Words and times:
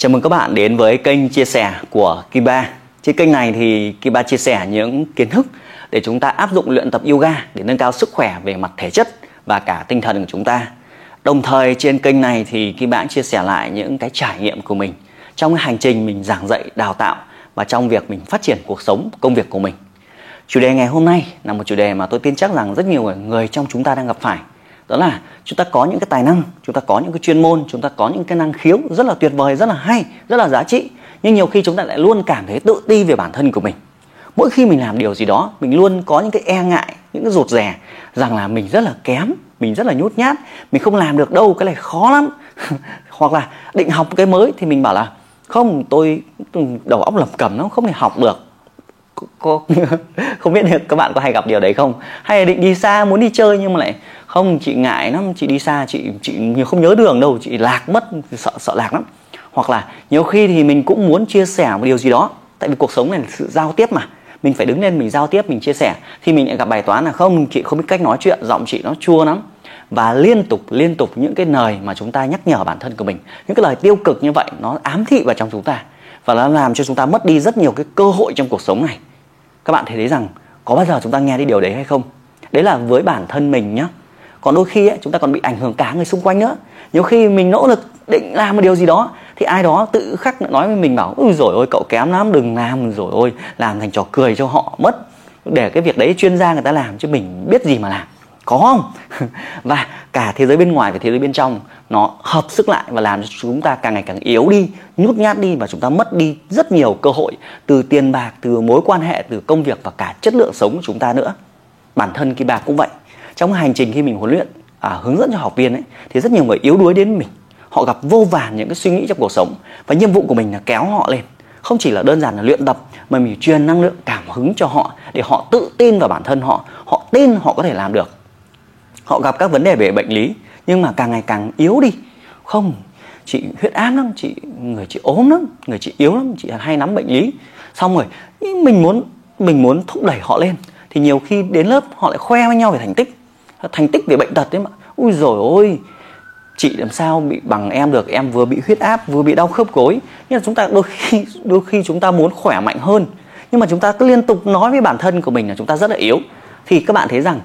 Chào 0.00 0.10
mừng 0.10 0.22
các 0.22 0.28
bạn 0.28 0.54
đến 0.54 0.76
với 0.76 0.98
kênh 0.98 1.28
chia 1.28 1.44
sẻ 1.44 1.74
của 1.90 2.22
Kiba. 2.32 2.68
Trên 3.02 3.16
kênh 3.16 3.32
này 3.32 3.52
thì 3.52 3.94
Kiba 4.02 4.22
chia 4.22 4.36
sẻ 4.36 4.66
những 4.70 5.04
kiến 5.16 5.30
thức 5.30 5.46
để 5.90 6.00
chúng 6.00 6.20
ta 6.20 6.28
áp 6.28 6.52
dụng 6.52 6.70
luyện 6.70 6.90
tập 6.90 7.02
yoga 7.10 7.44
để 7.54 7.62
nâng 7.62 7.78
cao 7.78 7.92
sức 7.92 8.10
khỏe 8.12 8.36
về 8.44 8.56
mặt 8.56 8.72
thể 8.76 8.90
chất 8.90 9.08
và 9.46 9.58
cả 9.58 9.84
tinh 9.88 10.00
thần 10.00 10.20
của 10.20 10.26
chúng 10.28 10.44
ta. 10.44 10.66
Đồng 11.24 11.42
thời 11.42 11.74
trên 11.74 11.98
kênh 11.98 12.20
này 12.20 12.46
thì 12.50 12.72
Kiba 12.72 13.04
chia 13.04 13.22
sẻ 13.22 13.42
lại 13.42 13.70
những 13.70 13.98
cái 13.98 14.10
trải 14.12 14.40
nghiệm 14.40 14.62
của 14.62 14.74
mình 14.74 14.92
trong 15.36 15.54
cái 15.54 15.64
hành 15.64 15.78
trình 15.78 16.06
mình 16.06 16.24
giảng 16.24 16.48
dạy, 16.48 16.64
đào 16.76 16.94
tạo 16.94 17.16
và 17.54 17.64
trong 17.64 17.88
việc 17.88 18.10
mình 18.10 18.20
phát 18.20 18.42
triển 18.42 18.58
cuộc 18.66 18.82
sống, 18.82 19.10
công 19.20 19.34
việc 19.34 19.50
của 19.50 19.58
mình. 19.58 19.74
Chủ 20.46 20.60
đề 20.60 20.74
ngày 20.74 20.86
hôm 20.86 21.04
nay 21.04 21.26
là 21.44 21.52
một 21.52 21.64
chủ 21.66 21.74
đề 21.74 21.94
mà 21.94 22.06
tôi 22.06 22.20
tin 22.20 22.36
chắc 22.36 22.54
rằng 22.54 22.74
rất 22.74 22.86
nhiều 22.86 23.14
người 23.26 23.48
trong 23.48 23.66
chúng 23.68 23.84
ta 23.84 23.94
đang 23.94 24.06
gặp 24.06 24.16
phải 24.20 24.38
đó 24.90 24.96
là 24.96 25.20
chúng 25.44 25.56
ta 25.56 25.64
có 25.64 25.84
những 25.84 25.98
cái 25.98 26.06
tài 26.10 26.22
năng, 26.22 26.42
chúng 26.62 26.72
ta 26.72 26.80
có 26.80 26.98
những 26.98 27.12
cái 27.12 27.18
chuyên 27.18 27.42
môn, 27.42 27.64
chúng 27.68 27.80
ta 27.80 27.88
có 27.88 28.08
những 28.08 28.24
cái 28.24 28.38
năng 28.38 28.52
khiếu 28.52 28.78
rất 28.90 29.06
là 29.06 29.14
tuyệt 29.14 29.32
vời, 29.36 29.56
rất 29.56 29.66
là 29.66 29.74
hay, 29.74 30.04
rất 30.28 30.36
là 30.36 30.48
giá 30.48 30.62
trị. 30.62 30.90
Nhưng 31.22 31.34
nhiều 31.34 31.46
khi 31.46 31.62
chúng 31.62 31.76
ta 31.76 31.82
lại 31.82 31.98
luôn 31.98 32.22
cảm 32.26 32.46
thấy 32.46 32.60
tự 32.60 32.82
ti 32.88 33.04
về 33.04 33.16
bản 33.16 33.32
thân 33.32 33.52
của 33.52 33.60
mình. 33.60 33.74
Mỗi 34.36 34.50
khi 34.50 34.66
mình 34.66 34.80
làm 34.80 34.98
điều 34.98 35.14
gì 35.14 35.24
đó, 35.24 35.52
mình 35.60 35.76
luôn 35.76 36.02
có 36.06 36.20
những 36.20 36.30
cái 36.30 36.42
e 36.46 36.62
ngại, 36.62 36.94
những 37.12 37.22
cái 37.22 37.32
rụt 37.32 37.48
rè 37.48 37.74
rằng 38.14 38.36
là 38.36 38.48
mình 38.48 38.68
rất 38.68 38.80
là 38.80 38.94
kém, 39.04 39.32
mình 39.60 39.74
rất 39.74 39.86
là 39.86 39.92
nhút 39.92 40.12
nhát, 40.16 40.36
mình 40.72 40.82
không 40.82 40.96
làm 40.96 41.16
được 41.16 41.32
đâu, 41.32 41.54
cái 41.54 41.66
này 41.66 41.74
khó 41.74 42.10
lắm. 42.10 42.28
Hoặc 43.10 43.32
là 43.32 43.48
định 43.74 43.90
học 43.90 44.16
cái 44.16 44.26
mới 44.26 44.52
thì 44.58 44.66
mình 44.66 44.82
bảo 44.82 44.94
là, 44.94 45.10
không, 45.48 45.84
tôi 45.88 46.22
đầu 46.84 47.02
óc 47.02 47.16
lẩm 47.16 47.28
cẩm 47.36 47.56
nó 47.56 47.68
không 47.68 47.86
thể 47.86 47.92
học 47.92 48.18
được. 48.18 48.46
Có 49.38 49.60
không 50.38 50.52
biết 50.52 50.64
các 50.88 50.96
bạn 50.96 51.12
có 51.14 51.20
hay 51.20 51.32
gặp 51.32 51.46
điều 51.46 51.60
đấy 51.60 51.74
không? 51.74 51.94
Hay 52.22 52.38
là 52.38 52.44
định 52.44 52.60
đi 52.60 52.74
xa, 52.74 53.04
muốn 53.04 53.20
đi 53.20 53.30
chơi 53.32 53.58
nhưng 53.58 53.72
mà 53.72 53.80
lại 53.80 53.94
không, 54.30 54.58
chị 54.58 54.74
ngại 54.74 55.12
lắm, 55.12 55.34
chị 55.34 55.46
đi 55.46 55.58
xa, 55.58 55.84
chị 55.88 56.10
chị 56.22 56.32
nhiều 56.32 56.64
không 56.64 56.80
nhớ 56.80 56.94
đường 56.94 57.20
đâu, 57.20 57.38
chị 57.40 57.58
lạc 57.58 57.88
mất, 57.88 58.04
sợ 58.36 58.50
sợ 58.58 58.74
lạc 58.74 58.92
lắm. 58.92 59.04
Hoặc 59.52 59.70
là 59.70 59.88
nhiều 60.10 60.22
khi 60.22 60.46
thì 60.46 60.64
mình 60.64 60.82
cũng 60.82 61.08
muốn 61.08 61.26
chia 61.26 61.46
sẻ 61.46 61.70
một 61.70 61.84
điều 61.84 61.98
gì 61.98 62.10
đó, 62.10 62.30
tại 62.58 62.68
vì 62.68 62.76
cuộc 62.76 62.92
sống 62.92 63.10
này 63.10 63.20
là 63.20 63.26
sự 63.28 63.48
giao 63.50 63.72
tiếp 63.72 63.92
mà. 63.92 64.08
Mình 64.42 64.54
phải 64.54 64.66
đứng 64.66 64.80
lên, 64.80 64.98
mình 64.98 65.10
giao 65.10 65.26
tiếp, 65.26 65.50
mình 65.50 65.60
chia 65.60 65.72
sẻ. 65.72 65.94
Thì 66.22 66.32
mình 66.32 66.46
lại 66.46 66.56
gặp 66.56 66.68
bài 66.68 66.82
toán 66.82 67.04
là 67.04 67.12
không, 67.12 67.46
chị 67.46 67.62
không 67.62 67.78
biết 67.78 67.84
cách 67.88 68.00
nói 68.00 68.16
chuyện, 68.20 68.38
giọng 68.42 68.64
chị 68.66 68.80
nó 68.84 68.94
chua 69.00 69.24
lắm. 69.24 69.42
Và 69.90 70.14
liên 70.14 70.44
tục 70.44 70.60
liên 70.70 70.94
tục 70.94 71.10
những 71.14 71.34
cái 71.34 71.46
lời 71.46 71.78
mà 71.84 71.94
chúng 71.94 72.12
ta 72.12 72.24
nhắc 72.24 72.40
nhở 72.46 72.64
bản 72.64 72.78
thân 72.78 72.96
của 72.96 73.04
mình. 73.04 73.18
Những 73.48 73.54
cái 73.54 73.62
lời 73.62 73.76
tiêu 73.76 73.96
cực 73.96 74.22
như 74.22 74.32
vậy, 74.32 74.50
nó 74.60 74.78
ám 74.82 75.04
thị 75.04 75.22
vào 75.26 75.34
trong 75.34 75.48
chúng 75.52 75.62
ta. 75.62 75.82
Và 76.24 76.34
nó 76.34 76.48
làm 76.48 76.74
cho 76.74 76.84
chúng 76.84 76.96
ta 76.96 77.06
mất 77.06 77.24
đi 77.24 77.40
rất 77.40 77.58
nhiều 77.58 77.72
cái 77.72 77.86
cơ 77.94 78.04
hội 78.04 78.32
trong 78.36 78.48
cuộc 78.48 78.60
sống 78.60 78.86
này. 78.86 78.98
Các 79.64 79.72
bạn 79.72 79.84
thấy 79.86 79.96
thấy 79.96 80.08
rằng, 80.08 80.28
có 80.64 80.74
bao 80.74 80.84
giờ 80.84 81.00
chúng 81.02 81.12
ta 81.12 81.18
nghe 81.18 81.38
đi 81.38 81.44
điều 81.44 81.60
đấy 81.60 81.74
hay 81.74 81.84
không? 81.84 82.02
Đấy 82.52 82.62
là 82.62 82.76
với 82.76 83.02
bản 83.02 83.24
thân 83.28 83.50
mình 83.50 83.74
nhá 83.74 83.88
còn 84.40 84.54
đôi 84.54 84.64
khi 84.64 84.88
ấy, 84.88 84.98
chúng 85.02 85.12
ta 85.12 85.18
còn 85.18 85.32
bị 85.32 85.40
ảnh 85.42 85.56
hưởng 85.56 85.74
cả 85.74 85.92
người 85.92 86.04
xung 86.04 86.20
quanh 86.20 86.38
nữa. 86.38 86.56
Nhiều 86.92 87.02
khi 87.02 87.28
mình 87.28 87.50
nỗ 87.50 87.66
lực 87.66 87.80
định 88.06 88.34
làm 88.34 88.56
một 88.56 88.62
điều 88.62 88.74
gì 88.74 88.86
đó 88.86 89.10
thì 89.36 89.46
ai 89.46 89.62
đó 89.62 89.86
tự 89.92 90.16
khắc 90.16 90.42
nói 90.42 90.66
với 90.66 90.76
mình 90.76 90.96
bảo 90.96 91.14
ui 91.16 91.32
rồi 91.32 91.54
ôi 91.54 91.66
cậu 91.70 91.84
kém 91.88 92.10
lắm 92.10 92.32
đừng 92.32 92.56
làm 92.56 92.92
rồi 92.92 93.10
ôi 93.12 93.32
làm 93.58 93.80
thành 93.80 93.90
trò 93.90 94.06
cười 94.12 94.36
cho 94.36 94.46
họ 94.46 94.74
mất. 94.78 94.96
Để 95.44 95.70
cái 95.70 95.82
việc 95.82 95.98
đấy 95.98 96.14
chuyên 96.18 96.38
gia 96.38 96.52
người 96.52 96.62
ta 96.62 96.72
làm 96.72 96.98
chứ 96.98 97.08
mình 97.08 97.46
biết 97.50 97.64
gì 97.64 97.78
mà 97.78 97.88
làm. 97.88 98.06
Có 98.44 98.58
không? 98.58 98.92
Và 99.64 99.86
cả 100.12 100.32
thế 100.36 100.46
giới 100.46 100.56
bên 100.56 100.72
ngoài 100.72 100.92
và 100.92 100.98
thế 100.98 101.10
giới 101.10 101.18
bên 101.18 101.32
trong 101.32 101.60
nó 101.90 102.14
hợp 102.18 102.44
sức 102.48 102.68
lại 102.68 102.84
và 102.88 103.00
làm 103.00 103.22
cho 103.22 103.28
chúng 103.40 103.60
ta 103.60 103.74
càng 103.74 103.94
ngày 103.94 104.02
càng 104.02 104.18
yếu 104.20 104.48
đi 104.50 104.70
nhút 104.96 105.16
nhát 105.16 105.38
đi 105.38 105.56
và 105.56 105.66
chúng 105.66 105.80
ta 105.80 105.88
mất 105.88 106.12
đi 106.12 106.36
rất 106.48 106.72
nhiều 106.72 106.96
cơ 107.02 107.10
hội 107.10 107.32
từ 107.66 107.82
tiền 107.82 108.12
bạc 108.12 108.32
từ 108.40 108.60
mối 108.60 108.80
quan 108.84 109.00
hệ 109.00 109.24
từ 109.28 109.40
công 109.40 109.62
việc 109.62 109.80
và 109.82 109.90
cả 109.90 110.14
chất 110.20 110.34
lượng 110.34 110.52
sống 110.52 110.76
của 110.76 110.82
chúng 110.82 110.98
ta 110.98 111.12
nữa 111.12 111.34
bản 112.00 112.10
thân 112.14 112.34
kỳ 112.34 112.44
bạc 112.44 112.62
cũng 112.66 112.76
vậy. 112.76 112.88
Trong 113.34 113.52
hành 113.52 113.74
trình 113.74 113.92
khi 113.92 114.02
mình 114.02 114.16
huấn 114.16 114.30
luyện 114.30 114.46
à, 114.80 114.98
hướng 115.02 115.16
dẫn 115.18 115.30
cho 115.32 115.38
học 115.38 115.56
viên 115.56 115.72
ấy 115.72 115.82
thì 116.10 116.20
rất 116.20 116.32
nhiều 116.32 116.44
người 116.44 116.58
yếu 116.62 116.76
đuối 116.76 116.94
đến 116.94 117.18
mình. 117.18 117.28
Họ 117.68 117.84
gặp 117.84 117.96
vô 118.02 118.24
vàn 118.24 118.56
những 118.56 118.68
cái 118.68 118.74
suy 118.74 118.90
nghĩ 118.90 119.06
trong 119.06 119.18
cuộc 119.18 119.32
sống 119.32 119.54
và 119.86 119.94
nhiệm 119.94 120.12
vụ 120.12 120.24
của 120.28 120.34
mình 120.34 120.52
là 120.52 120.60
kéo 120.66 120.84
họ 120.84 121.08
lên. 121.10 121.20
Không 121.62 121.78
chỉ 121.78 121.90
là 121.90 122.02
đơn 122.02 122.20
giản 122.20 122.36
là 122.36 122.42
luyện 122.42 122.64
tập 122.64 122.78
mà 123.10 123.18
mình 123.18 123.36
truyền 123.40 123.66
năng 123.66 123.82
lượng 123.82 123.94
cảm 124.04 124.22
hứng 124.28 124.52
cho 124.56 124.66
họ 124.66 124.94
để 125.14 125.22
họ 125.24 125.46
tự 125.50 125.70
tin 125.78 125.98
vào 125.98 126.08
bản 126.08 126.22
thân 126.22 126.40
họ 126.40 126.64
họ 126.86 127.06
tin 127.10 127.36
họ 127.36 127.52
có 127.52 127.62
thể 127.62 127.74
làm 127.74 127.92
được. 127.92 128.10
Họ 129.04 129.20
gặp 129.20 129.38
các 129.38 129.50
vấn 129.50 129.64
đề 129.64 129.76
về 129.76 129.92
bệnh 129.92 130.08
lý 130.08 130.34
nhưng 130.66 130.82
mà 130.82 130.92
càng 130.96 131.10
ngày 131.10 131.22
càng 131.26 131.50
yếu 131.56 131.80
đi. 131.80 131.90
Không 132.44 132.72
chị 133.24 133.44
huyết 133.60 133.72
áp 133.72 133.90
lắm 133.90 134.12
chị 134.16 134.34
người 134.60 134.86
chị 134.86 135.00
ốm 135.02 135.30
lắm 135.30 135.46
người 135.66 135.78
chị 135.78 135.94
yếu 135.98 136.14
lắm 136.14 136.34
chị 136.38 136.50
hay 136.58 136.76
nắm 136.76 136.94
bệnh 136.94 137.06
lý. 137.06 137.32
Xong 137.74 137.94
rồi 137.94 138.04
mình 138.40 138.82
muốn 138.82 139.02
mình 139.38 139.62
muốn 139.62 139.82
thúc 139.86 140.02
đẩy 140.02 140.18
họ 140.22 140.38
lên 140.38 140.54
thì 140.90 141.00
nhiều 141.00 141.18
khi 141.26 141.42
đến 141.42 141.66
lớp 141.66 141.84
họ 141.96 142.08
lại 142.08 142.18
khoe 142.18 142.46
với 142.46 142.56
nhau 142.56 142.70
về 142.70 142.78
thành 142.78 142.94
tích. 142.94 143.16
Thành 143.72 143.88
tích 143.88 144.04
về 144.06 144.16
bệnh 144.16 144.34
tật 144.34 144.48
đấy 144.52 144.62
mà. 144.62 144.70
Ui 144.96 145.12
rồi 145.12 145.38
ôi 145.38 145.78
chị 146.56 146.76
làm 146.76 146.90
sao 146.90 147.20
bị 147.20 147.40
bằng 147.42 147.70
em 147.70 147.92
được? 147.92 148.08
Em 148.08 148.30
vừa 148.30 148.44
bị 148.44 148.60
huyết 148.66 148.78
áp 148.78 149.08
vừa 149.08 149.22
bị 149.22 149.34
đau 149.34 149.46
khớp 149.46 149.72
gối. 149.72 150.00
Nhưng 150.28 150.38
mà 150.38 150.42
chúng 150.44 150.54
ta 150.54 150.68
đôi 150.72 150.82
khi 150.82 151.26
đôi 151.44 151.60
khi 151.66 151.82
chúng 151.84 152.00
ta 152.00 152.10
muốn 152.10 152.30
khỏe 152.30 152.60
mạnh 152.60 152.78
hơn. 152.78 153.06
Nhưng 153.52 153.60
mà 153.60 153.66
chúng 153.70 153.80
ta 153.80 153.92
cứ 153.92 154.06
liên 154.06 154.22
tục 154.22 154.46
nói 154.46 154.70
với 154.70 154.80
bản 154.80 154.98
thân 154.98 155.20
của 155.20 155.30
mình 155.30 155.48
là 155.48 155.54
chúng 155.58 155.66
ta 155.66 155.76
rất 155.76 155.90
là 155.90 155.96
yếu. 155.96 156.18
Thì 156.66 156.80
các 156.80 156.92
bạn 156.92 157.08
thấy 157.08 157.20
rằng 157.20 157.40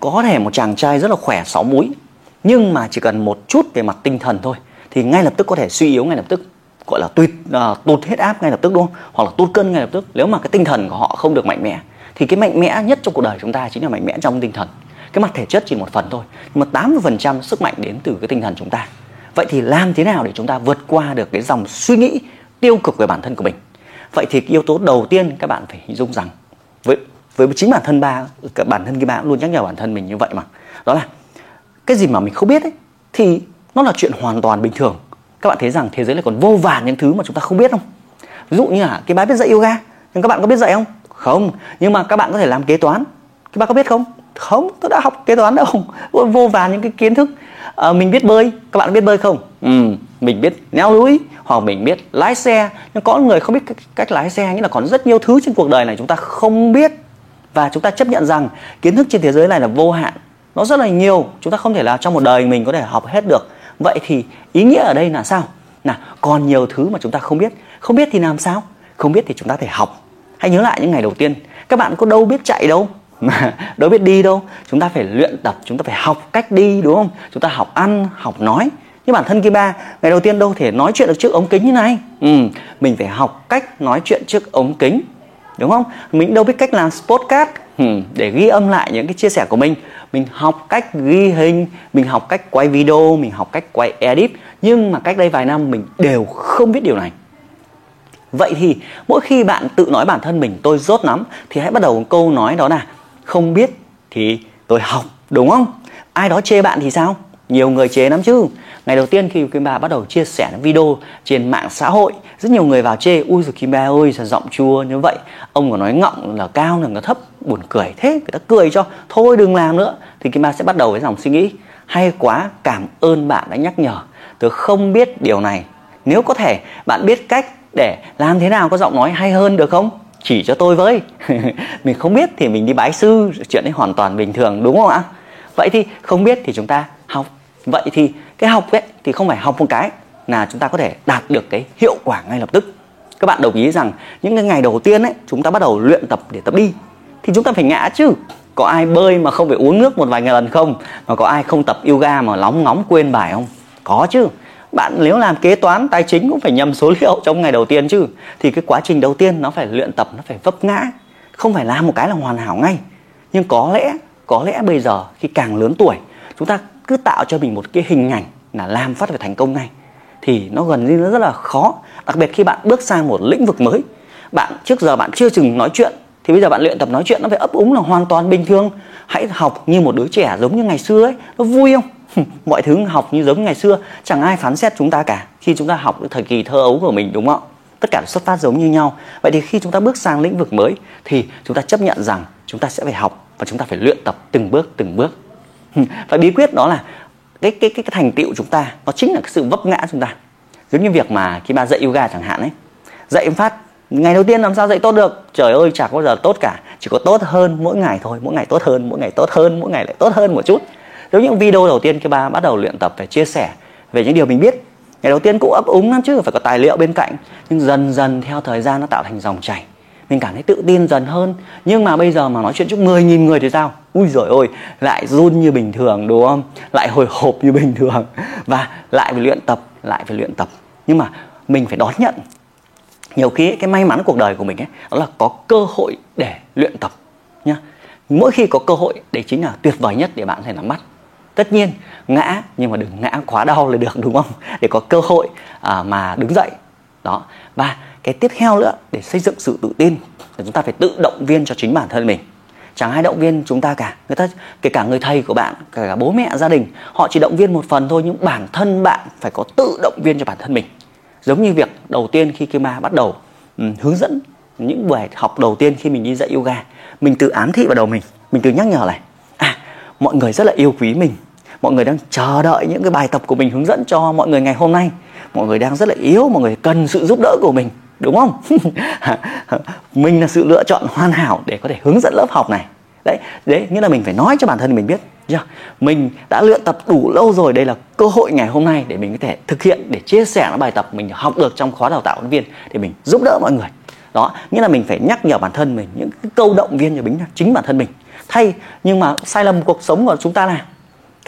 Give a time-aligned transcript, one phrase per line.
[0.00, 1.90] có thể một chàng trai rất là khỏe sáu múi.
[2.44, 4.56] Nhưng mà chỉ cần một chút về mặt tinh thần thôi
[4.90, 6.42] thì ngay lập tức có thể suy yếu ngay lập tức.
[6.86, 8.94] Gọi là tụt uh, à, tụt huyết áp ngay lập tức đúng không?
[9.12, 10.04] Hoặc là tụt cân ngay lập tức.
[10.14, 11.80] Nếu mà cái tinh thần của họ không được mạnh mẽ
[12.18, 14.40] thì cái mạnh mẽ nhất trong cuộc đời chúng ta chính là mạnh mẽ trong
[14.40, 14.68] tinh thần.
[15.12, 16.24] Cái mặt thể chất chỉ một phần thôi,
[16.54, 18.88] nhưng mà 80% sức mạnh đến từ cái tinh thần chúng ta.
[19.34, 22.20] Vậy thì làm thế nào để chúng ta vượt qua được cái dòng suy nghĩ
[22.60, 23.54] tiêu cực về bản thân của mình?
[24.14, 26.28] Vậy thì cái yếu tố đầu tiên các bạn phải hình dung rằng,
[26.84, 26.96] với
[27.36, 28.26] với chính bản thân ba
[28.66, 30.42] bản thân cái bạn luôn nhắc nhở bản thân mình như vậy mà.
[30.86, 31.06] Đó là
[31.86, 32.72] cái gì mà mình không biết ấy,
[33.12, 33.42] thì
[33.74, 34.96] nó là chuyện hoàn toàn bình thường.
[35.40, 37.40] Các bạn thấy rằng thế giới này còn vô vàn những thứ mà chúng ta
[37.40, 37.80] không biết không?
[38.50, 39.76] Ví dụ như là cái bài biết dạy yoga,
[40.14, 40.84] nhưng các bạn có biết dạy không?
[41.18, 43.04] Không nhưng mà các bạn có thể làm kế toán.
[43.52, 44.04] Các bạn có biết không?
[44.34, 45.66] Không tôi đã học kế toán đâu.
[46.12, 47.30] Vô vàn những cái kiến thức.
[47.76, 48.52] À, mình biết bơi.
[48.72, 49.38] Các bạn biết bơi không?
[49.60, 52.70] Ừ mình biết leo núi hoặc mình biết lái xe.
[52.94, 55.40] Nhưng có người không biết cách, cách lái xe nghĩa là còn rất nhiều thứ
[55.44, 56.92] trên cuộc đời này chúng ta không biết.
[57.54, 58.48] Và chúng ta chấp nhận rằng
[58.82, 60.12] kiến thức trên thế giới này là vô hạn.
[60.54, 61.26] Nó rất là nhiều.
[61.40, 63.48] Chúng ta không thể là trong một đời mình có thể học hết được.
[63.78, 65.42] Vậy thì ý nghĩa ở đây là sao?
[65.84, 67.52] Là còn nhiều thứ mà chúng ta không biết.
[67.80, 68.62] Không biết thì làm sao?
[68.96, 70.02] Không biết thì chúng ta phải học
[70.38, 71.34] hãy nhớ lại những ngày đầu tiên.
[71.68, 72.88] Các bạn có đâu biết chạy đâu
[73.76, 74.42] đâu biết đi đâu.
[74.70, 77.08] Chúng ta phải luyện tập chúng ta phải học cách đi đúng không?
[77.34, 78.70] Chúng ta học ăn học nói.
[79.06, 81.46] Như bản thân kia ba ngày đầu tiên đâu thể nói chuyện được trước ống
[81.46, 81.98] kính như này?
[82.20, 82.28] Ừ,
[82.80, 85.00] mình phải học cách nói chuyện trước ống kính
[85.58, 85.84] đúng không?
[86.12, 87.48] Mình đâu biết cách làm podcast.
[87.78, 87.84] Ừ,
[88.14, 89.74] để ghi âm lại những cái chia sẻ của mình.
[90.12, 94.30] Mình học cách ghi hình mình học cách quay video mình học cách quay edit.
[94.62, 97.12] Nhưng mà cách đây vài năm mình đều không biết điều này
[98.32, 98.76] vậy thì
[99.08, 102.04] mỗi khi bạn tự nói bản thân mình tôi rốt lắm, thì hãy bắt đầu
[102.08, 102.86] câu nói đó là,
[103.24, 103.70] không biết
[104.10, 105.66] thì tôi học đúng không?
[106.12, 107.16] Ai đó chê bạn thì sao?
[107.48, 108.46] Nhiều người chế lắm chứ.
[108.86, 112.12] Ngày đầu tiên khi Kim Ba bắt đầu chia sẻ video trên mạng xã hội,
[112.38, 115.16] rất nhiều người vào chê, ui rồi Kim Ba ơi, sao giọng chua như vậy?
[115.52, 118.70] Ông có nói ngọng là cao là nó thấp, buồn cười thế, người ta cười
[118.70, 119.96] cho, thôi đừng làm nữa.
[120.20, 121.50] Thì Kim Ba sẽ bắt đầu với dòng suy nghĩ,
[121.86, 123.98] hay quá, cảm ơn bạn đã nhắc nhở.
[124.38, 125.64] Tôi không biết điều này.
[126.04, 127.46] Nếu có thể, bạn biết cách
[127.78, 129.90] để làm thế nào có giọng nói hay hơn được không?
[130.22, 131.00] Chỉ cho tôi với.
[131.84, 134.76] Mình không biết thì mình đi bái sư, chuyện ấy hoàn toàn bình thường, đúng
[134.76, 135.02] không ạ?
[135.56, 137.26] Vậy thì không biết thì chúng ta học.
[137.66, 139.90] Vậy thì cái học ấy thì không phải học một cái
[140.26, 142.74] là chúng ta có thể đạt được cái hiệu quả ngay lập tức.
[143.20, 143.92] Các bạn đồng ý rằng
[144.22, 146.72] những cái ngày đầu tiên ấy, chúng ta bắt đầu luyện tập để tập đi,
[147.22, 148.12] thì chúng ta phải ngã chứ.
[148.54, 150.74] Có ai bơi mà không phải uống nước một vài ngày lần không?
[151.06, 153.46] Mà có ai không tập yoga mà lóng ngóng quên bài không?
[153.84, 154.28] Có chứ
[154.72, 157.64] bạn nếu làm kế toán, tài chính cũng phải nhầm số liệu trong ngày đầu
[157.64, 158.06] tiên chứ.
[158.38, 160.82] Thì cái quá trình đầu tiên nó phải luyện tập, nó phải vấp ngã.
[161.32, 162.78] Không phải làm một cái là hoàn hảo ngay.
[163.32, 163.94] Nhưng có lẽ
[164.26, 165.96] có lẽ bây giờ khi càng lớn tuổi,
[166.38, 169.34] chúng ta cứ tạo cho mình một cái hình ảnh là làm phát phải thành
[169.34, 169.68] công ngay.
[170.22, 171.74] Thì nó gần như nó rất là khó.
[172.06, 173.82] Đặc biệt khi bạn bước sang một lĩnh vực mới,
[174.32, 175.92] bạn trước giờ bạn chưa chừng nói chuyện,
[176.24, 178.30] thì bây giờ bạn luyện tập nói chuyện nó phải ấp úng là hoàn toàn
[178.30, 178.70] bình thường.
[179.06, 181.84] Hãy học như một đứa trẻ giống như ngày xưa ấy, nó vui không?
[182.46, 185.26] mọi thứ học như giống ngày xưa chẳng ai phán xét chúng ta cả.
[185.40, 187.40] Khi chúng ta học thời kỳ thơ ấu của mình đúng không
[187.80, 188.96] tất cả xuất phát giống như nhau.
[189.22, 190.74] Vậy thì khi chúng ta bước sang lĩnh vực mới
[191.04, 193.78] thì chúng ta chấp nhận rằng chúng ta sẽ phải học và chúng ta phải
[193.78, 195.16] luyện tập từng bước từng bước.
[196.08, 196.82] Và bí quyết đó là
[197.40, 199.86] cái cái cái, cái thành tựu chúng ta nó chính là cái sự vấp ngã
[199.90, 200.14] chúng ta.
[200.72, 202.50] Giống như việc mà khi ba dạy yoga chẳng hạn ấy
[203.08, 203.54] dạy em phát
[203.90, 205.24] ngày đầu tiên làm sao dạy tốt được?
[205.34, 206.60] Trời ơi chả có bao giờ tốt cả.
[206.80, 209.60] Chỉ có tốt hơn mỗi ngày thôi mỗi ngày tốt hơn mỗi ngày tốt hơn
[209.60, 210.62] mỗi ngày lại tốt hơn một chút.
[211.12, 213.50] Đối những video đầu tiên khi ba bắt đầu luyện tập phải chia sẻ
[213.92, 214.54] về những điều mình biết.
[215.02, 217.16] Ngày đầu tiên cũng ấp úng lắm chứ, phải có tài liệu bên cạnh.
[217.50, 219.64] Nhưng dần dần theo thời gian nó tạo thành dòng chảy.
[220.10, 221.34] Mình cảm thấy tự tin dần hơn.
[221.64, 223.72] Nhưng mà bây giờ mà nói chuyện trước 10.000 người thì sao?
[223.92, 224.48] Ui rồi ôi
[224.80, 226.42] lại run như bình thường, đúng không?
[226.72, 228.06] Lại hồi hộp như bình thường.
[228.46, 230.48] Và lại phải luyện tập, lại phải luyện tập.
[230.86, 231.10] Nhưng mà
[231.48, 232.14] mình phải đón nhận.
[233.16, 235.96] Nhiều khi cái may mắn cuộc đời của mình ấy, đó là có cơ hội
[236.16, 236.92] để luyện tập,
[237.44, 237.56] nhá.
[238.08, 240.52] Mỗi khi có cơ hội, đấy chính là tuyệt vời nhất để bạn có thể
[240.52, 240.80] nắm bắt
[241.38, 241.70] tất nhiên
[242.08, 244.26] ngã nhưng mà đừng ngã quá đau là được đúng không?
[244.60, 245.28] Để có cơ hội
[245.60, 246.50] à, mà đứng dậy.
[247.04, 247.22] Đó.
[247.56, 250.72] Và cái tiếp theo nữa để xây dựng sự tự tin thì chúng ta phải
[250.72, 252.18] tự động viên cho chính bản thân mình.
[252.74, 253.94] Chẳng ai động viên chúng ta cả.
[254.08, 254.28] Người ta
[254.62, 257.36] kể cả người thầy của bạn kể cả bố mẹ gia đình họ chỉ động
[257.36, 260.36] viên một phần thôi nhưng bản thân bạn phải có tự động viên cho bản
[260.40, 260.64] thân mình.
[261.22, 263.16] Giống như việc đầu tiên khi Kima bắt đầu
[263.58, 264.20] um, hướng dẫn
[264.58, 266.64] những buổi học đầu tiên khi mình đi dạy yoga
[267.00, 269.00] mình tự ám thị vào đầu mình mình tự nhắc nhở này.
[269.36, 269.56] À
[270.00, 271.12] mọi người rất là yêu quý mình
[271.62, 274.28] mọi người đang chờ đợi những cái bài tập của mình hướng dẫn cho mọi
[274.28, 274.90] người ngày hôm nay.
[275.34, 277.70] Mọi người đang rất là yếu, mọi người cần sự giúp đỡ của mình,
[278.00, 278.32] đúng không?
[279.94, 282.64] Mình là sự lựa chọn hoàn hảo để có thể hướng dẫn lớp học này.
[283.04, 285.46] Đấy đấy, nghĩa là mình phải nói cho bản thân mình biết yeah.
[285.80, 288.96] mình đã luyện tập đủ lâu rồi, đây là cơ hội ngày hôm nay để
[288.96, 291.72] mình có thể thực hiện, để chia sẻ những bài tập mình học được trong
[291.72, 293.68] khóa đào tạo huấn viên để mình giúp đỡ mọi người.
[294.14, 296.96] Đó, nghĩa là mình phải nhắc nhở bản thân mình những cái câu động viên
[296.96, 297.88] cho chính chính bản thân mình.
[298.28, 300.64] Thay, nhưng mà sai lầm cuộc sống của chúng ta là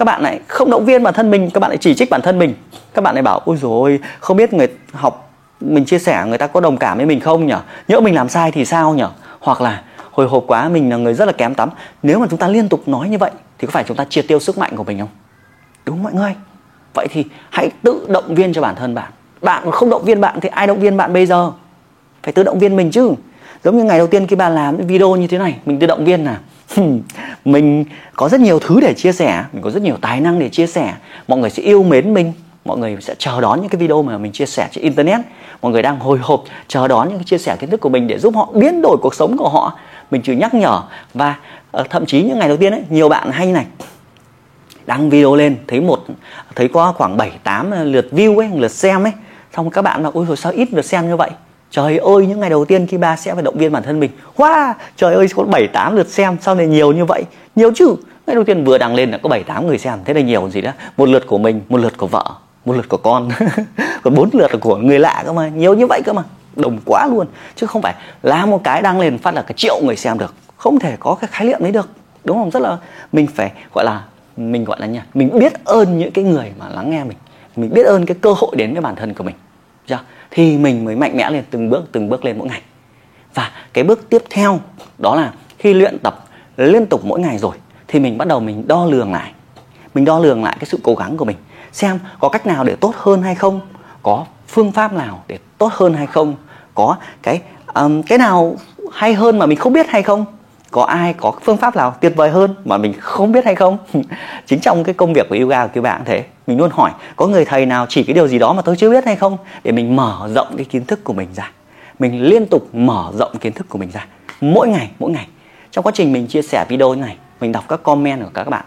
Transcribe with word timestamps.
các 0.00 0.04
bạn 0.04 0.22
lại 0.22 0.40
không 0.46 0.70
động 0.70 0.84
viên 0.84 1.02
bản 1.02 1.14
thân 1.14 1.30
mình, 1.30 1.50
các 1.50 1.60
bạn 1.60 1.70
lại 1.70 1.78
chỉ 1.80 1.94
trích 1.94 2.10
bản 2.10 2.22
thân 2.22 2.38
mình. 2.38 2.54
Các 2.94 3.02
bạn 3.02 3.14
lại 3.14 3.22
bảo, 3.22 3.40
ôi 3.44 3.56
rồi 3.60 4.00
không 4.20 4.36
biết 4.36 4.52
người 4.52 4.68
học, 4.92 5.32
mình 5.60 5.84
chia 5.84 5.98
sẻ 5.98 6.24
người 6.26 6.38
ta 6.38 6.46
có 6.46 6.60
đồng 6.60 6.76
cảm 6.76 6.96
với 6.96 7.06
mình 7.06 7.20
không 7.20 7.46
nhở? 7.46 7.60
Nhỡ 7.88 8.00
mình 8.00 8.14
làm 8.14 8.28
sai 8.28 8.52
thì 8.52 8.64
sao 8.64 8.94
nhở? 8.94 9.08
Hoặc 9.40 9.60
là, 9.60 9.82
hồi 10.10 10.28
hộp 10.28 10.44
quá, 10.46 10.68
mình 10.68 10.90
là 10.90 10.96
người 10.96 11.14
rất 11.14 11.24
là 11.24 11.32
kém 11.32 11.54
tắm. 11.54 11.70
Nếu 12.02 12.18
mà 12.18 12.26
chúng 12.30 12.38
ta 12.38 12.48
liên 12.48 12.68
tục 12.68 12.88
nói 12.88 13.08
như 13.08 13.18
vậy, 13.18 13.30
thì 13.58 13.66
có 13.66 13.70
phải 13.70 13.84
chúng 13.86 13.96
ta 13.96 14.04
triệt 14.08 14.24
tiêu 14.28 14.40
sức 14.40 14.58
mạnh 14.58 14.76
của 14.76 14.84
mình 14.84 14.98
không? 14.98 15.08
Đúng 15.84 16.02
mọi 16.02 16.12
người? 16.12 16.34
Vậy 16.94 17.06
thì 17.10 17.24
hãy 17.50 17.70
tự 17.82 18.06
động 18.08 18.34
viên 18.34 18.52
cho 18.52 18.62
bản 18.62 18.74
thân 18.76 18.94
bạn. 18.94 19.12
Bạn 19.42 19.70
không 19.70 19.90
động 19.90 20.04
viên 20.04 20.20
bạn 20.20 20.40
thì 20.40 20.48
ai 20.48 20.66
động 20.66 20.80
viên 20.80 20.96
bạn 20.96 21.12
bây 21.12 21.26
giờ? 21.26 21.50
Phải 22.22 22.32
tự 22.32 22.42
động 22.42 22.58
viên 22.58 22.76
mình 22.76 22.90
chứ. 22.90 23.14
Giống 23.64 23.76
như 23.76 23.84
ngày 23.84 23.98
đầu 23.98 24.06
tiên 24.06 24.26
khi 24.26 24.36
bạn 24.36 24.54
làm 24.54 24.76
video 24.76 25.16
như 25.16 25.26
thế 25.26 25.38
này, 25.38 25.56
mình 25.64 25.78
tự 25.78 25.86
động 25.86 26.04
viên 26.04 26.24
là 26.24 26.38
mình 27.44 27.84
có 28.16 28.28
rất 28.28 28.40
nhiều 28.40 28.58
thứ 28.58 28.80
để 28.80 28.94
chia 28.94 29.12
sẻ 29.12 29.44
mình 29.52 29.62
có 29.62 29.70
rất 29.70 29.82
nhiều 29.82 29.96
tài 30.00 30.20
năng 30.20 30.38
để 30.38 30.48
chia 30.48 30.66
sẻ 30.66 30.94
mọi 31.28 31.38
người 31.38 31.50
sẽ 31.50 31.62
yêu 31.62 31.82
mến 31.82 32.14
mình 32.14 32.32
mọi 32.64 32.78
người 32.78 32.96
sẽ 33.00 33.14
chờ 33.18 33.40
đón 33.40 33.60
những 33.60 33.68
cái 33.68 33.78
video 33.78 34.02
mà 34.02 34.18
mình 34.18 34.32
chia 34.32 34.46
sẻ 34.46 34.68
trên 34.72 34.84
internet 34.84 35.20
mọi 35.62 35.72
người 35.72 35.82
đang 35.82 35.98
hồi 35.98 36.18
hộp 36.22 36.44
chờ 36.68 36.88
đón 36.88 37.08
những 37.08 37.18
cái 37.18 37.24
chia 37.24 37.38
sẻ 37.38 37.56
kiến 37.56 37.70
thức 37.70 37.80
của 37.80 37.88
mình 37.88 38.06
để 38.06 38.18
giúp 38.18 38.36
họ 38.36 38.48
biến 38.54 38.82
đổi 38.82 38.96
cuộc 39.02 39.14
sống 39.14 39.36
của 39.36 39.48
họ 39.48 39.78
mình 40.10 40.22
chỉ 40.22 40.36
nhắc 40.36 40.54
nhở 40.54 40.82
và 41.14 41.36
uh, 41.80 41.90
thậm 41.90 42.06
chí 42.06 42.22
những 42.22 42.38
ngày 42.38 42.48
đầu 42.48 42.56
tiên 42.56 42.72
ấy 42.72 42.82
nhiều 42.88 43.08
bạn 43.08 43.30
hay 43.30 43.46
này 43.46 43.66
đăng 44.86 45.10
video 45.10 45.36
lên 45.36 45.56
thấy 45.66 45.80
một 45.80 46.04
thấy 46.54 46.68
có 46.68 46.92
khoảng 46.92 47.16
7 47.16 47.30
8 47.44 47.92
lượt 47.92 48.08
view 48.12 48.38
ấy, 48.38 48.50
lượt 48.54 48.70
xem 48.70 49.02
ấy. 49.02 49.12
Xong 49.56 49.70
các 49.70 49.82
bạn 49.82 50.02
là 50.02 50.10
ôi 50.14 50.26
rồi 50.28 50.36
sao 50.36 50.52
ít 50.52 50.72
lượt 50.72 50.84
xem 50.84 51.08
như 51.08 51.16
vậy? 51.16 51.30
Trời 51.70 51.98
ơi, 51.98 52.26
những 52.26 52.40
ngày 52.40 52.50
đầu 52.50 52.64
tiên 52.64 52.86
khi 52.86 52.96
ba 52.96 53.16
sẽ 53.16 53.34
phải 53.34 53.42
động 53.42 53.58
viên 53.58 53.72
bản 53.72 53.82
thân 53.82 54.00
mình. 54.00 54.10
Wow, 54.36 54.74
trời 54.96 55.14
ơi 55.14 55.26
có 55.36 55.42
7 55.42 55.66
8 55.66 55.96
lượt 55.96 56.08
xem, 56.08 56.36
sao 56.40 56.54
này 56.54 56.66
nhiều 56.66 56.92
như 56.92 57.04
vậy? 57.04 57.24
Nhiều 57.56 57.72
chứ. 57.74 57.94
Ngày 58.26 58.34
đầu 58.34 58.44
tiên 58.44 58.64
vừa 58.64 58.78
đăng 58.78 58.94
lên 58.94 59.10
là 59.10 59.18
có 59.18 59.28
7 59.28 59.42
8 59.42 59.66
người 59.66 59.78
xem, 59.78 59.98
thế 60.04 60.14
là 60.14 60.20
nhiều 60.20 60.50
gì 60.50 60.60
đó. 60.60 60.72
Một 60.96 61.08
lượt 61.08 61.26
của 61.26 61.38
mình, 61.38 61.60
một 61.68 61.78
lượt 61.78 61.96
của 61.96 62.06
vợ, 62.06 62.24
một 62.64 62.72
lượt 62.72 62.88
của 62.88 62.96
con. 62.96 63.28
còn 64.02 64.14
bốn 64.14 64.28
lượt 64.32 64.50
là 64.52 64.58
của 64.60 64.76
người 64.76 64.98
lạ 64.98 65.22
cơ 65.26 65.32
mà, 65.32 65.48
nhiều 65.48 65.74
như 65.74 65.86
vậy 65.86 66.02
cơ 66.04 66.12
mà. 66.12 66.22
Đồng 66.56 66.78
quá 66.84 67.06
luôn. 67.06 67.26
Chứ 67.56 67.66
không 67.66 67.82
phải 67.82 67.94
là 68.22 68.46
một 68.46 68.60
cái 68.64 68.82
đăng 68.82 69.00
lên 69.00 69.18
phát 69.18 69.34
là 69.34 69.42
cả 69.42 69.54
triệu 69.56 69.80
người 69.82 69.96
xem 69.96 70.18
được. 70.18 70.34
Không 70.56 70.78
thể 70.78 70.96
có 71.00 71.16
cái 71.20 71.28
khái 71.32 71.46
niệm 71.46 71.58
đấy 71.60 71.72
được. 71.72 71.88
Đúng 72.24 72.36
không? 72.36 72.50
Rất 72.50 72.62
là 72.62 72.76
mình 73.12 73.26
phải 73.26 73.52
gọi 73.74 73.84
là 73.84 74.02
mình 74.36 74.64
gọi 74.64 74.80
là 74.80 74.86
nhỉ 74.86 75.00
mình 75.14 75.38
biết 75.38 75.64
ơn 75.64 75.98
những 75.98 76.10
cái 76.10 76.24
người 76.24 76.52
mà 76.58 76.68
lắng 76.68 76.90
nghe 76.90 77.04
mình 77.04 77.16
mình 77.56 77.74
biết 77.74 77.86
ơn 77.86 78.06
cái 78.06 78.16
cơ 78.20 78.32
hội 78.32 78.56
đến 78.56 78.72
với 78.72 78.82
bản 78.82 78.96
thân 78.96 79.14
của 79.14 79.24
mình 79.24 79.34
chưa? 79.90 80.00
thì 80.30 80.58
mình 80.58 80.84
mới 80.84 80.96
mạnh 80.96 81.16
mẽ 81.16 81.30
lên 81.30 81.44
từng 81.50 81.70
bước 81.70 81.84
từng 81.92 82.08
bước 82.08 82.24
lên 82.24 82.38
mỗi 82.38 82.48
ngày 82.48 82.62
và 83.34 83.50
cái 83.72 83.84
bước 83.84 84.08
tiếp 84.10 84.22
theo 84.30 84.60
đó 84.98 85.16
là 85.16 85.32
khi 85.58 85.74
luyện 85.74 85.98
tập 85.98 86.24
liên 86.56 86.86
tục 86.86 87.04
mỗi 87.04 87.20
ngày 87.20 87.38
rồi 87.38 87.56
thì 87.88 88.00
mình 88.00 88.18
bắt 88.18 88.28
đầu 88.28 88.40
mình 88.40 88.68
đo 88.68 88.84
lường 88.84 89.12
lại 89.12 89.32
mình 89.94 90.04
đo 90.04 90.18
lường 90.18 90.44
lại 90.44 90.56
cái 90.60 90.66
sự 90.66 90.78
cố 90.82 90.94
gắng 90.94 91.16
của 91.16 91.24
mình 91.24 91.36
xem 91.72 91.98
có 92.20 92.28
cách 92.28 92.46
nào 92.46 92.64
để 92.64 92.76
tốt 92.76 92.94
hơn 92.96 93.22
hay 93.22 93.34
không 93.34 93.60
có 94.02 94.26
phương 94.48 94.72
pháp 94.72 94.92
nào 94.92 95.24
để 95.28 95.38
tốt 95.58 95.72
hơn 95.72 95.94
hay 95.94 96.06
không 96.06 96.34
có 96.74 96.96
cái 97.22 97.40
um, 97.74 98.02
cái 98.02 98.18
nào 98.18 98.56
hay 98.92 99.14
hơn 99.14 99.38
mà 99.38 99.46
mình 99.46 99.58
không 99.58 99.72
biết 99.72 99.86
hay 99.88 100.02
không 100.02 100.24
có 100.70 100.82
ai 100.82 101.12
có 101.12 101.32
phương 101.42 101.56
pháp 101.56 101.76
nào 101.76 101.94
tuyệt 102.00 102.12
vời 102.16 102.30
hơn 102.30 102.54
mà 102.64 102.78
mình 102.78 102.92
không 103.00 103.32
biết 103.32 103.44
hay 103.44 103.54
không? 103.54 103.78
Chính 104.46 104.60
trong 104.60 104.84
cái 104.84 104.94
công 104.94 105.12
việc 105.12 105.26
của 105.28 105.36
yoga 105.40 105.66
của 105.66 105.72
các 105.74 105.80
bạn 105.80 106.02
thế, 106.04 106.24
mình 106.46 106.58
luôn 106.58 106.70
hỏi, 106.72 106.90
có 107.16 107.26
người 107.26 107.44
thầy 107.44 107.66
nào 107.66 107.86
chỉ 107.88 108.04
cái 108.04 108.14
điều 108.14 108.28
gì 108.28 108.38
đó 108.38 108.52
mà 108.52 108.62
tôi 108.62 108.76
chưa 108.76 108.90
biết 108.90 109.04
hay 109.04 109.16
không? 109.16 109.36
Để 109.64 109.72
mình 109.72 109.96
mở 109.96 110.28
rộng 110.34 110.56
cái 110.56 110.64
kiến 110.64 110.84
thức 110.84 111.04
của 111.04 111.12
mình 111.12 111.28
ra. 111.36 111.50
Mình 111.98 112.22
liên 112.22 112.46
tục 112.46 112.74
mở 112.74 113.12
rộng 113.18 113.38
kiến 113.40 113.52
thức 113.52 113.66
của 113.68 113.78
mình 113.78 113.90
ra. 113.90 114.06
Mỗi 114.40 114.68
ngày 114.68 114.90
mỗi 114.98 115.10
ngày. 115.10 115.26
Trong 115.70 115.84
quá 115.84 115.92
trình 115.94 116.12
mình 116.12 116.26
chia 116.26 116.42
sẻ 116.42 116.64
video 116.68 116.94
này, 116.94 117.16
mình 117.40 117.52
đọc 117.52 117.64
các 117.68 117.82
comment 117.82 118.22
của 118.22 118.30
các 118.34 118.48
bạn. 118.48 118.64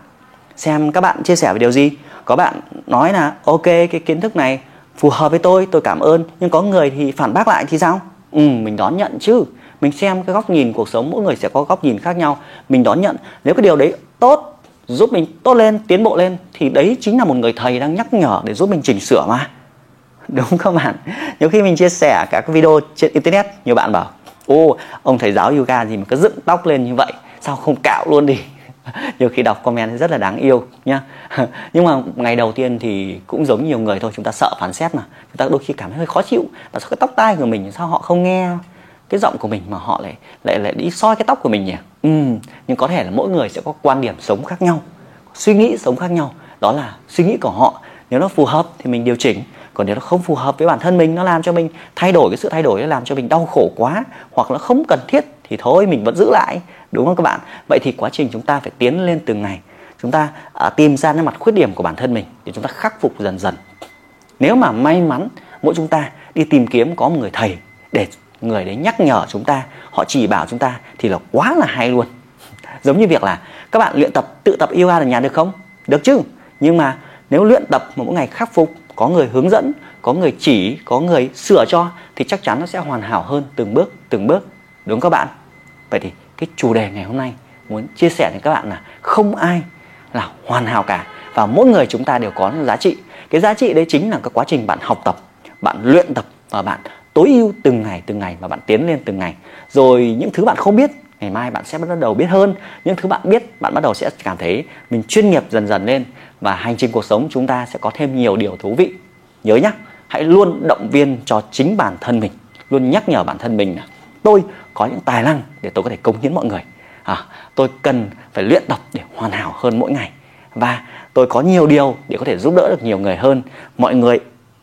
Xem 0.55 0.91
các 0.91 1.01
bạn 1.01 1.23
chia 1.23 1.35
sẻ 1.35 1.53
về 1.53 1.59
điều 1.59 1.71
gì. 1.71 1.91
Có 2.25 2.35
bạn 2.35 2.59
nói 2.87 3.13
là, 3.13 3.33
ok, 3.43 3.63
cái 3.63 4.01
kiến 4.05 4.21
thức 4.21 4.35
này 4.35 4.59
phù 4.97 5.09
hợp 5.09 5.29
với 5.29 5.39
tôi 5.39 5.67
tôi 5.71 5.81
cảm 5.81 5.99
ơn. 5.99 6.23
Nhưng 6.39 6.49
có 6.49 6.61
người 6.61 6.89
thì 6.89 7.11
phản 7.11 7.33
bác 7.33 7.47
lại 7.47 7.65
thì 7.69 7.77
sao? 7.77 8.01
Ừ 8.31 8.39
mình 8.39 8.75
đón 8.75 8.97
nhận 8.97 9.19
chứ 9.19 9.43
mình 9.83 9.91
xem 9.91 10.23
cái 10.23 10.33
góc 10.33 10.49
nhìn 10.49 10.73
cuộc 10.73 10.89
sống, 10.89 11.09
mỗi 11.09 11.21
người 11.21 11.35
sẽ 11.35 11.49
có 11.49 11.63
góc 11.63 11.83
nhìn 11.83 11.99
khác 11.99 12.17
nhau. 12.17 12.37
Mình 12.69 12.83
đón 12.83 13.01
nhận, 13.01 13.15
nếu 13.43 13.53
cái 13.53 13.61
điều 13.61 13.75
đấy 13.75 13.93
tốt, 14.19 14.59
giúp 14.87 15.13
mình 15.13 15.25
tốt 15.43 15.53
lên, 15.53 15.79
tiến 15.87 16.03
bộ 16.03 16.15
lên, 16.15 16.37
thì 16.53 16.69
đấy 16.69 16.97
chính 17.01 17.17
là 17.17 17.25
một 17.25 17.33
người 17.33 17.53
thầy 17.55 17.79
đang 17.79 17.95
nhắc 17.95 18.13
nhở 18.13 18.41
để 18.43 18.53
giúp 18.53 18.69
mình 18.69 18.81
chỉnh 18.81 18.99
sửa 18.99 19.25
mà. 19.29 19.49
Đúng 20.27 20.57
không 20.57 20.75
bạn? 20.75 20.95
Nhiều 21.39 21.49
khi 21.49 21.61
mình 21.61 21.75
chia 21.75 21.89
sẻ 21.89 22.25
các 22.31 22.47
video 22.47 22.79
trên 22.95 23.13
internet, 23.13 23.45
nhiều 23.65 23.75
bạn 23.75 23.91
bảo, 23.91 24.09
ô, 24.45 24.77
ông 25.03 25.17
thầy 25.17 25.31
giáo 25.31 25.51
yoga 25.51 25.85
gì 25.85 25.97
mà 25.97 26.03
cứ 26.07 26.15
dựng 26.15 26.39
tóc 26.45 26.65
lên 26.65 26.85
như 26.85 26.95
vậy, 26.95 27.13
sao 27.41 27.55
không 27.55 27.75
cạo 27.83 28.05
luôn 28.09 28.25
đi? 28.25 28.37
Nhiều 29.19 29.29
khi 29.29 29.41
đọc 29.41 29.63
comment 29.63 29.99
rất 29.99 30.11
là 30.11 30.17
đáng 30.17 30.37
yêu 30.37 30.63
nhá. 30.85 31.01
Nhưng 31.73 31.85
mà 31.85 32.01
ngày 32.15 32.35
đầu 32.35 32.51
tiên 32.51 32.79
thì 32.79 33.19
cũng 33.27 33.45
giống 33.45 33.65
nhiều 33.65 33.79
người 33.79 33.99
thôi, 33.99 34.11
chúng 34.15 34.25
ta 34.25 34.31
sợ 34.31 34.55
phán 34.59 34.73
xét 34.73 34.95
mà. 34.95 35.03
Chúng 35.29 35.37
ta 35.37 35.47
đôi 35.49 35.59
khi 35.59 35.73
cảm 35.77 35.89
thấy 35.89 35.97
hơi 35.97 36.05
khó 36.05 36.21
chịu. 36.21 36.45
Là 36.73 36.79
sao 36.79 36.89
cái 36.89 36.97
tóc 36.99 37.11
tai 37.15 37.35
của 37.35 37.45
mình, 37.45 37.71
sao 37.71 37.87
họ 37.87 37.99
không 37.99 38.23
nghe? 38.23 38.49
Cái 39.09 39.19
giọng 39.19 39.37
của 39.37 39.47
mình 39.47 39.61
mà 39.69 39.77
họ 39.77 39.99
lại 40.03 40.15
lại 40.43 40.59
lại 40.59 40.73
đi 40.73 40.91
soi 40.91 41.15
cái 41.15 41.23
tóc 41.27 41.39
của 41.43 41.49
mình 41.49 41.65
nhỉ? 41.65 41.75
Ừ, 42.03 42.09
nhưng 42.67 42.77
có 42.77 42.87
thể 42.87 43.03
là 43.03 43.11
mỗi 43.11 43.29
người 43.29 43.49
sẽ 43.49 43.61
có 43.65 43.73
quan 43.81 44.01
điểm 44.01 44.15
sống 44.19 44.43
khác 44.43 44.61
nhau 44.61 44.81
suy 45.33 45.53
nghĩ 45.53 45.77
sống 45.77 45.95
khác 45.95 46.11
nhau. 46.11 46.33
Đó 46.61 46.71
là 46.71 46.95
suy 47.09 47.23
nghĩ 47.23 47.37
của 47.37 47.49
họ. 47.49 47.81
Nếu 48.09 48.19
nó 48.19 48.27
phù 48.27 48.45
hợp 48.45 48.67
thì 48.77 48.91
mình 48.91 49.03
điều 49.03 49.15
chỉnh. 49.15 49.43
Còn 49.73 49.87
nếu 49.87 49.95
nó 49.95 50.01
không 50.01 50.21
phù 50.21 50.35
hợp 50.35 50.57
với 50.57 50.67
bản 50.67 50.79
thân 50.79 50.97
mình 50.97 51.15
nó 51.15 51.23
làm 51.23 51.41
cho 51.41 51.51
mình 51.51 51.69
thay 51.95 52.11
đổi 52.11 52.29
cái 52.29 52.37
sự 52.37 52.49
thay 52.49 52.63
đổi 52.63 52.81
nó 52.81 52.87
làm 52.87 53.05
cho 53.05 53.15
mình 53.15 53.29
đau 53.29 53.45
khổ 53.45 53.71
quá 53.75 54.03
hoặc 54.31 54.51
là 54.51 54.57
không 54.57 54.83
cần 54.87 54.99
thiết 55.07 55.25
thì 55.49 55.57
thôi 55.59 55.85
mình 55.85 56.03
vẫn 56.03 56.15
giữ 56.15 56.29
lại. 56.31 56.61
Đúng 56.91 57.05
không 57.05 57.15
các 57.15 57.23
bạn? 57.23 57.39
Vậy 57.69 57.79
thì 57.83 57.91
quá 57.91 58.09
trình 58.09 58.29
chúng 58.31 58.41
ta 58.41 58.59
phải 58.59 58.71
tiến 58.77 59.05
lên 59.05 59.19
từng 59.25 59.41
ngày. 59.41 59.59
Chúng 60.01 60.11
ta 60.11 60.29
à, 60.53 60.69
tìm 60.69 60.97
ra 60.97 61.13
những 61.13 61.25
mặt 61.25 61.35
khuyết 61.39 61.55
điểm 61.55 61.73
của 61.73 61.83
bản 61.83 61.95
thân 61.95 62.13
mình 62.13 62.25
để 62.45 62.51
chúng 62.51 62.63
ta 62.63 62.67
khắc 62.67 63.01
phục 63.01 63.19
dần 63.19 63.39
dần. 63.39 63.55
Nếu 64.39 64.55
mà 64.55 64.71
may 64.71 65.01
mắn 65.01 65.27
mỗi 65.61 65.73
chúng 65.75 65.87
ta 65.87 66.11
đi 66.35 66.43
tìm 66.43 66.67
kiếm 66.67 66.95
có 66.95 67.09
một 67.09 67.15
người 67.19 67.29
thầy 67.33 67.57
để 67.91 68.07
người 68.43 68.65
đấy 68.65 68.75
nhắc 68.75 68.99
nhở 68.99 69.25
chúng 69.29 69.43
ta, 69.43 69.63
họ 69.91 70.05
chỉ 70.07 70.27
bảo 70.27 70.45
chúng 70.49 70.59
ta 70.59 70.79
thì 70.97 71.09
là 71.09 71.17
quá 71.31 71.55
là 71.57 71.65
hay 71.69 71.89
luôn. 71.89 72.05
Giống 72.83 72.99
như 72.99 73.07
việc 73.07 73.23
là 73.23 73.41
các 73.71 73.79
bạn 73.79 73.93
luyện 73.95 74.11
tập, 74.11 74.43
tự 74.43 74.55
tập 74.59 74.69
yoga 74.81 74.97
ở 74.97 75.03
nhà 75.03 75.19
được 75.19 75.33
không? 75.33 75.51
Được 75.87 76.03
chứ? 76.03 76.19
Nhưng 76.59 76.77
mà 76.77 76.97
nếu 77.29 77.43
luyện 77.43 77.65
tập 77.65 77.89
mà 77.95 78.03
mỗi 78.03 78.15
ngày 78.15 78.27
khắc 78.27 78.53
phục, 78.53 78.73
có 78.95 79.07
người 79.07 79.27
hướng 79.33 79.49
dẫn, 79.49 79.71
có 80.01 80.13
người 80.13 80.33
chỉ, 80.39 80.77
có 80.85 80.99
người 80.99 81.29
sửa 81.35 81.65
cho 81.67 81.91
thì 82.15 82.25
chắc 82.27 82.43
chắn 82.43 82.59
nó 82.59 82.65
sẽ 82.65 82.79
hoàn 82.79 83.01
hảo 83.01 83.21
hơn 83.21 83.43
từng 83.55 83.73
bước 83.73 83.93
từng 84.09 84.27
bước. 84.27 84.47
Đúng 84.85 84.99
các 84.99 85.09
bạn? 85.09 85.27
Vậy 85.89 85.99
thì 85.99 86.11
cái 86.37 86.47
chủ 86.55 86.73
đề 86.73 86.91
ngày 86.91 87.03
hôm 87.03 87.17
nay 87.17 87.33
muốn 87.69 87.87
chia 87.95 88.09
sẻ 88.09 88.29
với 88.31 88.41
các 88.41 88.53
bạn 88.53 88.69
là 88.69 88.81
không 89.01 89.35
ai 89.35 89.61
là 90.13 90.29
hoàn 90.45 90.65
hảo 90.65 90.83
cả 90.83 91.07
và 91.33 91.45
mỗi 91.45 91.65
người 91.65 91.85
chúng 91.85 92.03
ta 92.03 92.17
đều 92.17 92.31
có 92.31 92.51
giá 92.63 92.77
trị. 92.77 92.97
Cái 93.29 93.41
giá 93.41 93.53
trị 93.53 93.73
đấy 93.73 93.85
chính 93.89 94.09
là 94.09 94.19
cái 94.23 94.31
quá 94.33 94.43
trình 94.47 94.67
bạn 94.67 94.79
học 94.81 95.01
tập, 95.05 95.17
bạn 95.61 95.77
luyện 95.83 96.13
tập 96.13 96.25
và 96.49 96.61
bạn 96.61 96.79
tối 97.13 97.29
ưu 97.29 97.53
từng 97.63 97.81
ngày 97.81 98.01
từng 98.05 98.19
ngày 98.19 98.37
và 98.39 98.47
bạn 98.47 98.59
tiến 98.65 98.87
lên 98.87 98.99
từng 99.05 99.19
ngày. 99.19 99.35
Rồi 99.69 100.15
những 100.19 100.29
thứ 100.33 100.45
bạn 100.45 100.55
không 100.55 100.75
biết 100.75 100.91
ngày 101.19 101.31
mai 101.31 101.51
bạn 101.51 101.65
sẽ 101.65 101.77
bắt 101.77 101.99
đầu 101.99 102.13
biết 102.13 102.25
hơn. 102.25 102.55
Những 102.85 102.95
thứ 102.95 103.09
bạn 103.09 103.21
biết 103.23 103.61
bạn 103.61 103.73
bắt 103.73 103.83
đầu 103.83 103.93
sẽ 103.93 104.09
cảm 104.23 104.37
thấy 104.37 104.65
mình 104.89 105.03
chuyên 105.07 105.29
nghiệp 105.29 105.43
dần 105.49 105.67
dần 105.67 105.85
lên 105.85 106.05
và 106.41 106.55
hành 106.55 106.77
trình 106.77 106.91
cuộc 106.91 107.05
sống 107.05 107.27
chúng 107.31 107.47
ta 107.47 107.65
sẽ 107.65 107.79
có 107.81 107.91
thêm 107.93 108.15
nhiều 108.15 108.35
điều 108.35 108.55
thú 108.59 108.75
vị. 108.75 108.93
Nhớ 109.43 109.55
nhá 109.55 109.71
hãy 110.07 110.23
luôn 110.23 110.67
động 110.67 110.89
viên 110.91 111.17
cho 111.25 111.41
chính 111.51 111.77
bản 111.77 111.97
thân 112.01 112.19
mình 112.19 112.31
luôn 112.69 112.89
nhắc 112.89 113.09
nhở 113.09 113.23
bản 113.23 113.37
thân 113.37 113.57
mình 113.57 113.75
là 113.75 113.87
tôi 114.23 114.43
có 114.73 114.85
những 114.85 114.99
tài 115.05 115.23
năng 115.23 115.41
để 115.61 115.69
tôi 115.69 115.83
có 115.83 115.89
thể 115.89 115.97
cống 115.97 116.21
hiến 116.21 116.33
mọi 116.33 116.45
người. 116.45 116.61
À, 117.03 117.25
tôi 117.55 117.69
cần 117.81 118.09
phải 118.33 118.43
luyện 118.43 118.63
tập 118.67 118.79
để 118.93 119.01
hoàn 119.15 119.31
hảo 119.31 119.53
hơn 119.55 119.79
mỗi 119.79 119.91
ngày. 119.91 120.11
Và 120.55 120.81
tôi 121.13 121.27
có 121.27 121.41
nhiều 121.41 121.67
điều 121.67 121.95
để 122.09 122.17
có 122.17 122.25
thể 122.25 122.37
giúp 122.37 122.53
đỡ 122.57 122.69
được 122.69 122.83
nhiều 122.83 122.99
người 122.99 123.15
hơn. 123.15 123.41
Mọi 123.77 123.95
người 123.95 124.19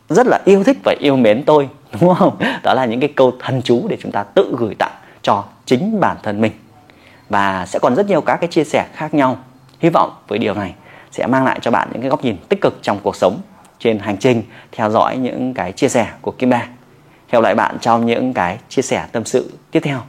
rất 0.09 0.27
là 0.27 0.41
yêu 0.45 0.63
thích 0.63 0.77
và 0.83 0.95
yêu 0.99 1.15
mến 1.15 1.43
tôi 1.43 1.69
đúng 1.99 2.15
không 2.15 2.37
đó 2.63 2.73
là 2.73 2.85
những 2.85 2.99
cái 2.99 3.13
câu 3.15 3.33
thần 3.39 3.61
chú 3.61 3.87
để 3.87 3.97
chúng 4.01 4.11
ta 4.11 4.23
tự 4.23 4.55
gửi 4.57 4.75
tặng 4.79 4.93
cho 5.21 5.43
chính 5.65 5.99
bản 5.99 6.17
thân 6.23 6.41
mình 6.41 6.51
và 7.29 7.65
sẽ 7.65 7.79
còn 7.79 7.95
rất 7.95 8.07
nhiều 8.07 8.21
các 8.21 8.35
cái 8.35 8.47
chia 8.47 8.63
sẻ 8.63 8.87
khác 8.93 9.13
nhau 9.13 9.37
hy 9.79 9.89
vọng 9.89 10.11
với 10.27 10.39
điều 10.39 10.53
này 10.53 10.73
sẽ 11.11 11.27
mang 11.27 11.45
lại 11.45 11.59
cho 11.61 11.71
bạn 11.71 11.89
những 11.91 12.01
cái 12.01 12.09
góc 12.09 12.23
nhìn 12.23 12.37
tích 12.49 12.61
cực 12.61 12.79
trong 12.81 12.99
cuộc 13.03 13.15
sống 13.15 13.41
trên 13.81 13.99
hành 13.99 14.17
trình, 14.17 14.43
theo 14.71 14.89
dõi 14.89 15.17
những 15.17 15.53
cái 15.53 15.71
chia 15.71 15.89
sẻ 15.89 16.07
của 16.21 16.31
Kim 16.31 16.49
Ba. 16.49 16.67
Hẹn 17.29 17.41
lại 17.41 17.55
bạn 17.55 17.77
trong 17.81 18.05
những 18.05 18.33
cái 18.33 18.57
chia 18.69 18.81
sẻ 18.81 19.05
tâm 19.11 19.25
sự 19.25 19.53
tiếp 19.71 19.79
theo. 19.83 19.99